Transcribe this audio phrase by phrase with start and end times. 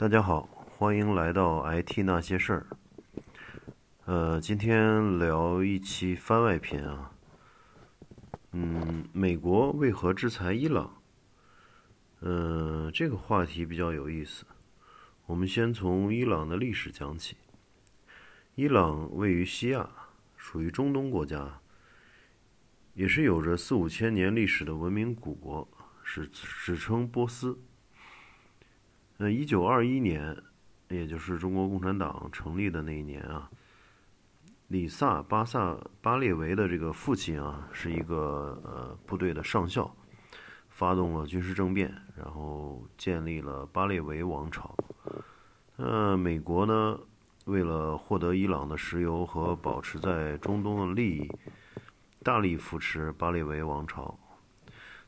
[0.00, 2.66] 大家好，欢迎来到 IT 那些事儿。
[4.06, 7.12] 呃，今天聊一期番外篇啊。
[8.52, 11.02] 嗯，美国为何制裁伊朗？
[12.20, 14.46] 嗯，这个话题比较有意思。
[15.26, 17.36] 我们先从伊朗的历史讲起。
[18.54, 19.86] 伊朗位于西亚，
[20.34, 21.60] 属于中东国家，
[22.94, 25.68] 也是有着四五千年历史的文明古国，
[26.02, 27.58] 是史称波斯。
[29.20, 30.34] 呃，一九二一年，
[30.88, 33.50] 也就是中国共产党成立的那一年啊，
[34.68, 39.94] 里萨巴萨巴列维的这个父亲啊，是一个呃部队的上校，
[40.70, 44.74] 发动了军事政变，然后建立了巴列维王朝。
[45.76, 46.98] 呃，美国呢？
[47.44, 51.30] 为了获得伊朗的石油和保持在中东的利益，
[52.22, 54.18] 大力扶持巴列维王朝。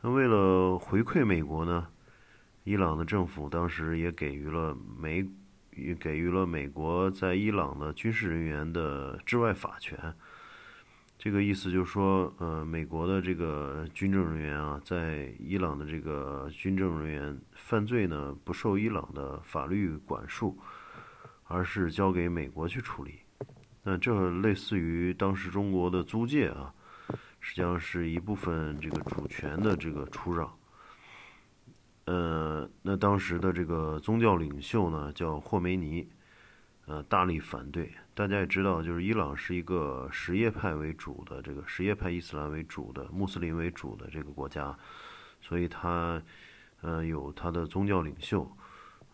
[0.00, 1.88] 那为了回馈美国呢，
[2.66, 5.24] 伊朗的政府当时也给予了美，
[5.76, 9.96] 也给予了美国在伊朗的军事人员的治外法权。
[11.16, 20.58] 这个意思就是说，呃，美国的这个军政人员啊，在伊朗的这个军政人员犯罪呢，不受伊朗的法律管束。
[21.48, 23.20] 而是交给美国去处理，
[23.84, 26.74] 那这类似于当时中国的租界啊，
[27.38, 30.52] 实际上是一部分这个主权的这个出让。
[32.06, 36.08] 呃，那当时的这个宗教领袖呢叫霍梅尼，
[36.86, 37.92] 呃，大力反对。
[38.14, 44.78] 大家也知道，就是伊朗是一个什叶派为主的这个什叶派伊斯兰为主的穆斯林为主的这个国家，
[45.40, 46.22] 所以他
[46.80, 48.48] 呃有他的宗教领袖。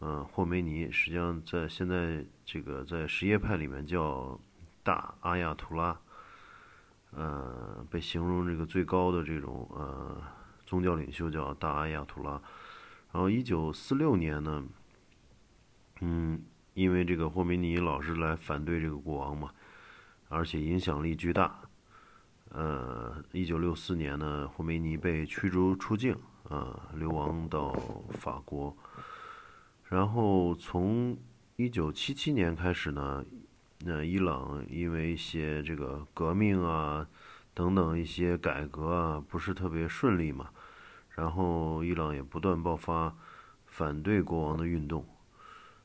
[0.00, 4.38] 嗯，霍梅尼实际上在现在这个在什叶派里面叫
[4.82, 5.98] 大阿亚图拉，
[7.12, 10.20] 呃，被形容这个最高的这种呃
[10.66, 12.38] 宗教领袖叫大阿亚图拉。
[13.12, 14.64] 然后一九四六年呢，
[16.00, 19.50] 嗯，因为这个霍梅尼老是来反对这个国王嘛，
[20.28, 21.60] 而且影响力巨大，
[22.48, 26.16] 呃，一九六四年呢，霍梅尼被驱逐出境，
[26.48, 27.72] 啊，流亡到
[28.12, 28.74] 法国。
[29.90, 31.14] 然后从
[31.56, 33.22] 一九七七年开始呢，
[33.80, 37.06] 那伊朗因为一些这个革命啊
[37.52, 40.48] 等等一些改革啊不是特别顺利嘛，
[41.14, 43.14] 然后伊朗也不断爆发
[43.66, 45.06] 反对国王的运动，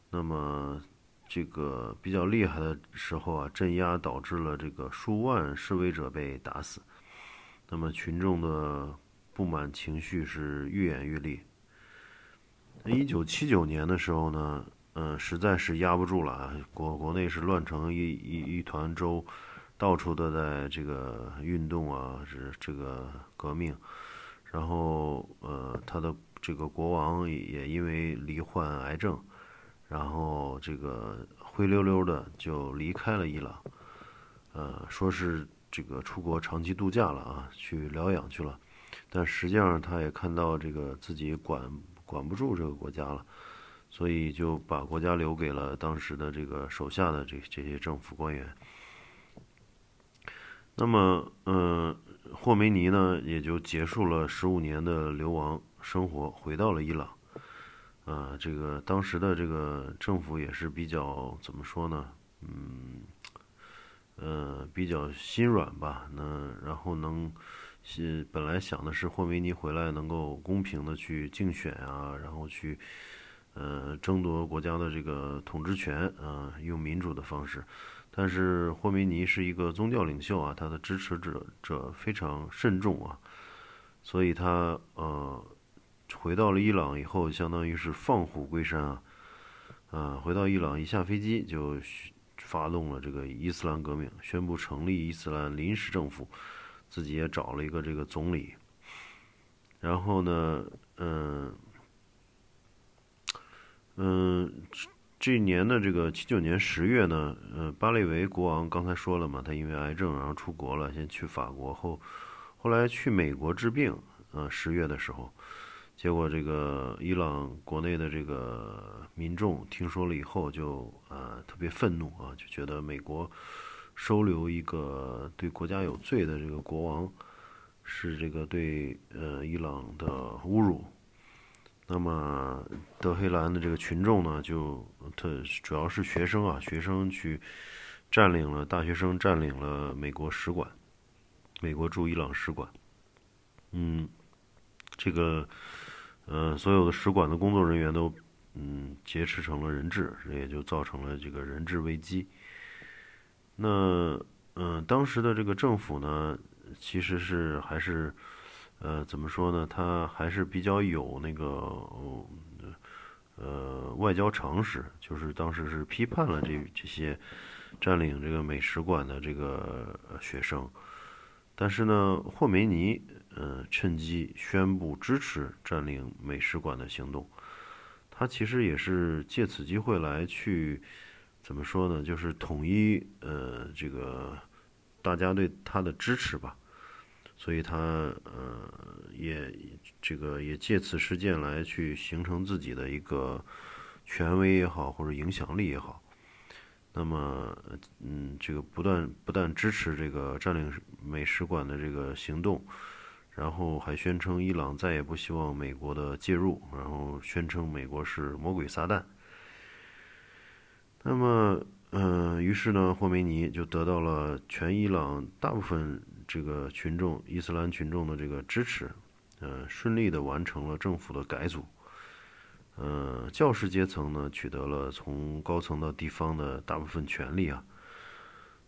[0.09, 0.81] 那么
[1.27, 6.81] 这个比较厉害的时候啊，镇压导致了这个数万示威者被打死，
[7.69, 8.93] 那么群众的
[9.33, 11.39] 不满情绪是愈演愈烈。
[12.85, 19.25] 一九七九年的时候呢，嗯，实在是压不住了啊，国国内是乱成一一一团粥，
[19.77, 23.75] 到处都在这个运动啊，是这个革命，
[24.51, 29.19] 然后呃，他的这个国王也因为罹患癌症，
[29.87, 33.61] 然后这个灰溜溜的就离开了伊朗，
[34.53, 38.59] 呃，说是这个出国长期度假了啊，去疗养去了，
[39.09, 41.71] 但实际上他也看到这个自己管。
[42.07, 43.25] 管不住这个国家了，
[43.89, 48.47] 所以就把国家留给了当时的这个手下的这这些政府官员。
[50.75, 51.93] 那么，嗯，
[52.33, 57.09] 霍梅尼呢，也就结束了十五年的流亡生活，回到了伊朗。
[58.05, 62.09] 啊，这个当时的这个政府也是比较怎么说呢？
[62.41, 63.01] 嗯，
[64.15, 66.09] 呃，比较心软吧。
[66.13, 67.31] 那然后能。
[67.89, 72.77] 是本来想的是霍梅尼回来能够公平的去竞选啊，然后去，
[73.57, 77.63] 呃，争夺国家的这个统治权啊，用民主的方式。
[78.11, 83.17] 但是霍梅尼是一个宗教领袖啊，他的支持者者非常慎重啊，
[84.03, 85.43] 所以他呃
[86.15, 89.01] 回到了伊朗以后，相当于是放虎归山啊，
[89.91, 91.77] 啊，回到伊朗一下飞机就
[92.37, 96.27] 发动了这个伊斯兰革命，宣布成立伊斯兰临时政府。
[96.89, 98.55] 自己也找了一个这个总理，
[99.81, 100.63] 然后呢，
[100.99, 101.53] 嗯，
[103.97, 104.51] 嗯，
[105.19, 111.99] 这年的这个七九年十月呢，呃，巴列维国王刚才说了嘛，他因为癌症然后出国了，先去法国后，
[112.57, 113.97] 后来去美国治病，
[114.31, 115.33] 呃，十月的时候，
[115.95, 123.29] 结果这个伊朗国内的这个民众听说了以后，就啊特别愤怒啊，就觉得美国。
[123.99, 127.11] 收留一个对国家有罪的这个国王，
[127.83, 130.05] 是这个对呃伊朗的
[130.45, 130.85] 侮辱。
[131.89, 132.69] 那么
[132.99, 134.85] 德黑兰的这个群众呢，就
[135.15, 137.39] 特主要是学生啊，学生去
[138.11, 140.69] 占领了大学生占领了美国使馆，
[141.61, 142.69] 美国驻伊朗使馆。
[143.71, 144.07] 嗯，
[144.97, 145.47] 这个
[146.25, 148.13] 呃所有的使馆的工作人员都
[148.53, 152.27] 嗯劫持成了人质，也就造成了这个人质危机。
[153.55, 154.19] 那
[154.55, 156.37] 嗯，当时的这个政府呢，
[156.77, 158.13] 其实是还是
[158.79, 159.67] 呃怎么说呢？
[159.69, 161.45] 他还是比较有那个
[163.35, 167.17] 呃外交常识，就是当时是批判了这这些
[167.79, 170.69] 占领这个美使馆的这个学生。
[171.55, 173.01] 但是呢，霍梅尼
[173.35, 177.27] 呃趁机宣布支持占领美使馆的行动，
[178.11, 180.79] 他其实也是借此机会来去
[181.41, 182.03] 怎么说呢？
[182.03, 184.37] 就是统一呃这个
[185.01, 186.55] 大家对他的支持吧，
[187.37, 188.69] 所以他呃
[189.13, 189.53] 也
[190.01, 193.43] 这个也借此事件来去形成自己的一个
[194.05, 196.01] 权威也好，或者影响力也好。
[196.93, 197.55] 那么，
[197.99, 202.65] 嗯，这个不断不但支持这个占领美使馆的这个行动，
[203.29, 209.03] 然后还宣称伊朗再也不希望美国的介入，然后宣称美国是魔鬼撒旦。
[211.03, 218.91] 那么，嗯，于是呢，霍梅尼就得到了全伊朗大部分这个群众、伊斯兰群众的这个支持，
[219.39, 221.65] 嗯，顺利的完成了政府的改组。
[222.75, 227.63] 呃，教师阶层呢，取得了从高层到地方的大部分权利啊，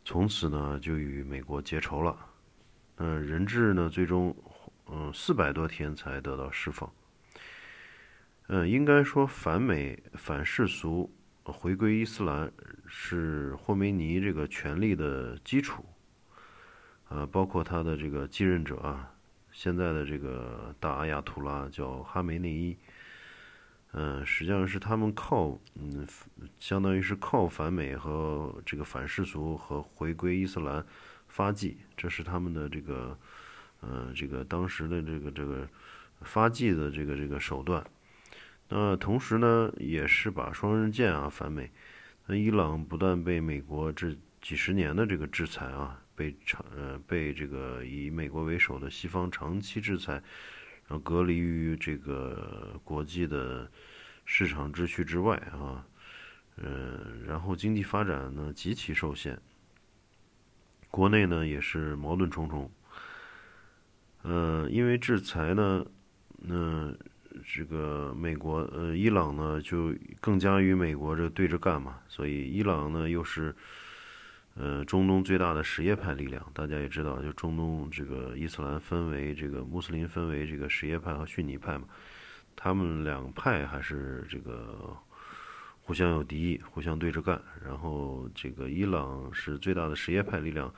[0.05, 2.17] 从此呢，就与美国结仇了。
[2.95, 4.35] 嗯，人质呢，最终
[4.89, 6.89] 嗯四百多天才得到释放。
[8.47, 11.13] 嗯，应该说反美反世俗
[11.51, 12.51] 回归伊斯兰
[12.87, 15.85] 是霍梅尼这个权力的基础。
[17.09, 19.11] 呃，包括他的这个继任者啊，
[19.51, 22.77] 现在的这个大阿亚图拉叫哈梅内伊。
[23.93, 26.07] 嗯，实际上是他们靠，嗯，
[26.59, 30.85] 相当于是靠反美和这个反世俗和回归伊斯兰
[31.27, 33.17] 发迹，这是他们的这个，
[33.81, 35.67] 呃，这个当时的这个这个
[36.21, 37.83] 发迹的这个这个手段。
[38.69, 41.69] 那同时呢，也是把双刃剑啊反美。
[42.25, 50.21] 那伊朗不断被美国这几十年的这个制裁啊，被长呃被这个以美国为首的西方长期制裁。
[50.87, 53.69] 然后隔离于这个国际的
[54.25, 55.85] 市场秩序之外啊，
[56.57, 59.39] 嗯，然后经济发展呢极其受限，
[60.89, 62.71] 国内呢也是矛盾重重，
[64.23, 65.85] 呃，因为制裁呢，
[66.39, 66.91] 那
[67.45, 73.55] 这个美国呃伊朗呢就更加与美国这对着干嘛，所以伊朗呢又是。
[74.55, 81.85] 呃，中东最大的什叶派力量，大家也知道，就中东这个伊斯兰分为这个穆斯林分为这个什叶派和逊尼派嘛，
[82.57, 84.93] 他们两派还是这个
[85.83, 87.41] 互相有敌意，互相对着干。
[87.63, 90.73] 然后这个伊朗是最大的什叶派力量，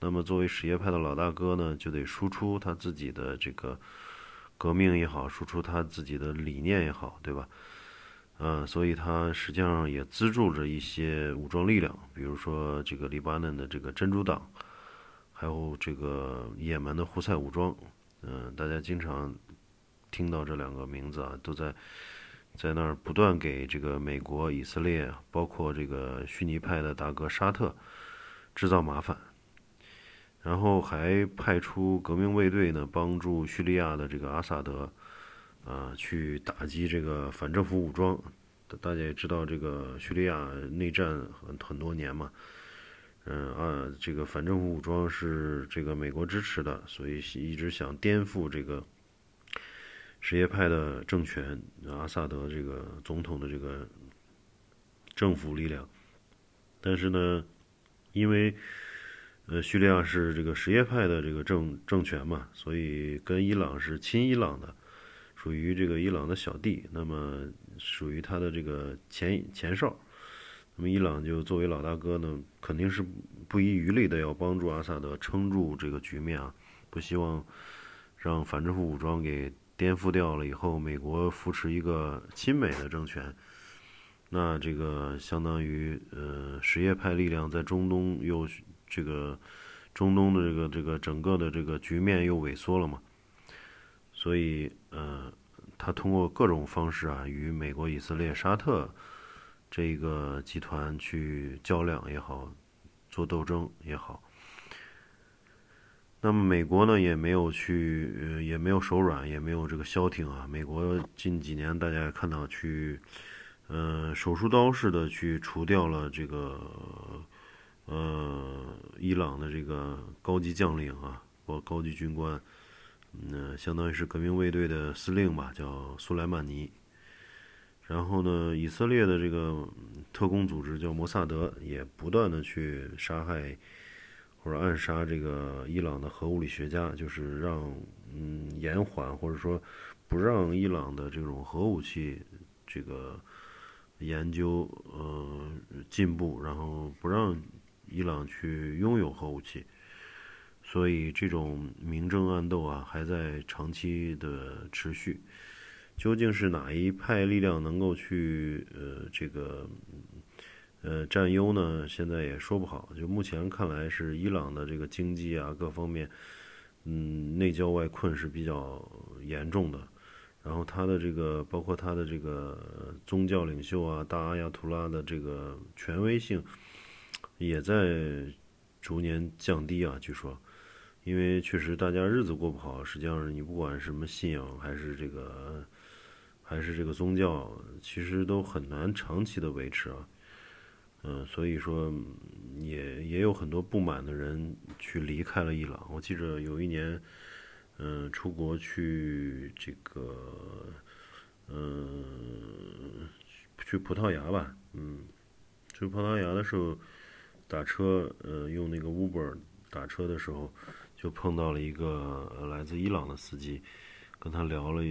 [0.00, 3.78] 那么作为什叶派的老大哥呢，就得输出他自己的这个
[4.58, 7.48] 革命也好，输出他自己的理念也好，对吧？
[8.38, 14.46] 嗯，所以他实际上也资助着一些武装力量，比如说这个黎巴嫩的这个真主党，
[15.32, 17.74] 还有这个也门的胡塞武装。
[18.22, 19.34] 嗯，大家经常
[20.10, 21.74] 听到这两个名字啊，都在
[22.54, 27.74] 在那儿不断给这个美国、以色列，包括这个逊尼派的大哥沙特
[28.54, 29.16] 制造麻烦，
[30.46, 34.88] 然后还派出革命卫队呢，帮助叙利亚的这个阿萨德。
[35.66, 38.16] 啊，去打击这个反政府武装，
[38.80, 42.30] 大家也知道，这个叙利亚内战很很多年嘛，
[43.24, 48.80] 嗯啊，这个反政府武装是这个美国支持的，所以一直想颠覆这个
[50.20, 53.84] 什叶派的政权，阿萨德这个总统的这个
[55.16, 55.88] 政府力量，
[56.80, 57.44] 但是呢，
[58.12, 58.54] 因为
[59.46, 64.74] 呃叙利亚是这个什叶派的这个政政权嘛，所以跟伊朗是亲伊朗的。
[65.38, 67.46] 属于这个伊朗的小弟，那么
[67.78, 69.96] 属于他的这个前前哨，
[70.74, 73.04] 那么伊朗就作为老大哥呢，肯定是
[73.46, 76.52] 不遗余力的要帮助阿萨德撑住这个局面啊，
[76.90, 77.44] 不希望
[78.16, 83.32] 让反政府武装给颠覆掉了以后，美国扶持一个亲美的政权，
[84.30, 88.48] 那这个相当于呃什叶派力量在中东又
[88.86, 89.38] 这个
[89.94, 93.00] 中东的这个这个整个的这个局面又萎缩了嘛。
[94.12, 95.30] 所以，呃，
[95.76, 98.90] 他通过各种方式啊，与美国、以色列、沙特
[99.70, 102.50] 这个集团去较量也好，
[103.10, 104.22] 做斗争也好。
[106.22, 110.46] 那么，美国呢，也没有去，也没有手软，也没有这个消停啊。
[110.48, 112.98] 美国近几年大家也看到，去，
[113.68, 116.58] 呃，手术刀似的去除掉了这个，
[117.86, 122.40] 呃，伊朗的这个高级将领啊，或高级军官。
[123.12, 126.70] 嗯，相当于是革命卫队的司令吧，叫苏莱曼尼。
[127.86, 129.66] 然后呢，以色列的这个
[130.12, 133.56] 特工组织叫摩萨德，也不断的去杀害
[134.42, 137.72] 或者暗杀这个伊朗的核物理学家，就是让
[138.12, 139.62] 嗯延缓或者说
[140.08, 142.20] 不让伊朗的这种核武器
[142.66, 143.18] 这个
[144.00, 145.48] 研究呃
[145.88, 147.40] 进步，然后不让
[147.88, 149.64] 伊朗去拥有核武器。
[150.62, 155.20] 所以这种明争暗斗啊，还在长期的持续。
[155.96, 159.66] 究竟是哪一派力量能够去呃这个
[160.82, 161.86] 呃占优呢？
[161.88, 162.92] 现在也说不好。
[162.94, 166.10] 就目前看来，是伊朗的这个经济啊各方面，
[166.84, 168.86] 嗯内焦外困是比较
[169.22, 169.80] 严重的。
[170.42, 176.44] 然后他的这个包括他的这个宗教领袖啊大阿亚图拉的这个权威性，
[177.38, 178.24] 也在
[178.80, 179.96] 逐年降低啊。
[180.00, 180.38] 据说。
[181.04, 185.64] 因为确实大家日子过不好，实际上你不管什么信仰还是这个，
[186.42, 187.48] 还是这个宗教，
[187.80, 190.08] 其实都很难长期的维持啊。
[191.04, 191.94] 嗯，所以说
[192.56, 195.86] 也也有很多不满的人去离开了伊朗。
[195.92, 197.00] 我记着有一年，
[197.78, 200.66] 嗯，出国去这个，
[201.46, 203.08] 嗯，
[203.64, 205.04] 去葡萄牙吧，嗯，
[205.72, 206.76] 去葡萄牙的时候
[207.48, 209.36] 打车，呃，用那个 Uber
[209.70, 210.52] 打车的时候。
[210.98, 213.62] 就碰到了一个来自伊朗的司机，
[214.18, 214.82] 跟他聊了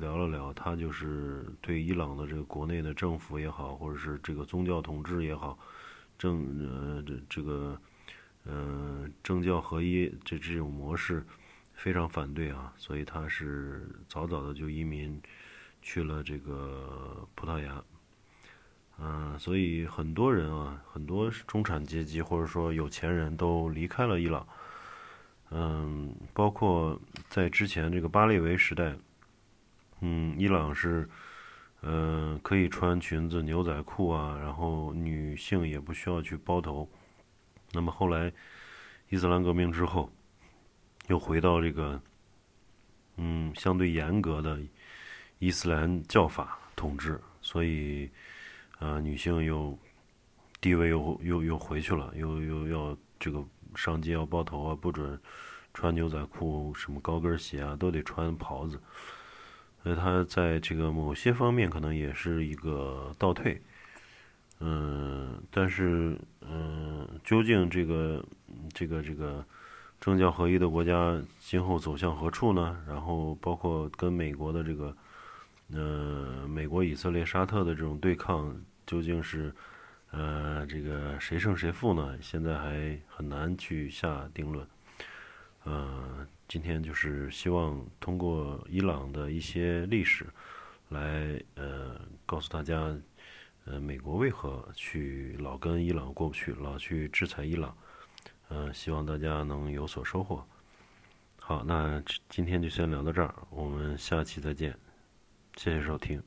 [0.00, 5.56] 聊了聊，他就是对伊朗的这个国内的政府也好，或者是这个宗教统治也好，
[6.18, 7.80] 政呃这这个
[8.42, 11.24] 呃政教合一这这种模式
[11.72, 15.22] 非常反对啊，所以他是早早的就移民
[15.80, 17.82] 去了这个葡萄牙，
[18.98, 24.46] 嗯，所以很多人啊，很多中产阶级或者说有钱人都离开了伊朗。
[25.50, 28.96] 嗯，包括在之前这个巴列维时代，
[30.00, 31.08] 嗯，伊朗是，
[31.82, 36.88] 嗯，可以穿裙子、牛仔裤啊，然后女性也不需要去包头。
[37.72, 38.32] 那么后来，
[39.08, 40.10] 伊斯兰革命之后，
[41.06, 42.00] 又回到这个，
[43.16, 44.58] 嗯，相对严格的
[45.38, 48.10] 伊斯兰教法统治，所以，
[48.78, 49.78] 呃，女性又
[50.60, 53.44] 地位又又又回去了，又又要这个。
[53.74, 55.20] 上街要包头啊，不准
[55.74, 58.80] 穿牛仔裤，什么高跟鞋啊，都得穿袍子。
[59.82, 63.60] 所以他在这个某些方面可能也是一个倒退。
[64.60, 68.24] 嗯，但是嗯，究竟这个
[68.72, 69.44] 这个这个
[70.00, 72.82] 政教合一的国家今后走向何处呢？
[72.88, 74.96] 然后包括跟美国的这个
[75.72, 78.56] 呃美国、以色列、沙特的这种对抗，
[78.86, 79.52] 究竟是？
[80.12, 82.16] 呃，这个谁胜谁负呢？
[82.22, 84.66] 现在还很难去下定论。
[85.64, 90.24] 呃，今天就是希望通过伊朗的一些历史，
[90.88, 92.96] 来呃告诉大家，
[93.66, 97.76] 呃，美国为何去老跟伊朗过不去，老去制裁伊朗。
[98.48, 100.42] 呃，希望大家能有所收获。
[101.40, 104.74] 好，那今天就先聊到这儿，我们下期再见，
[105.56, 106.22] 谢谢收听。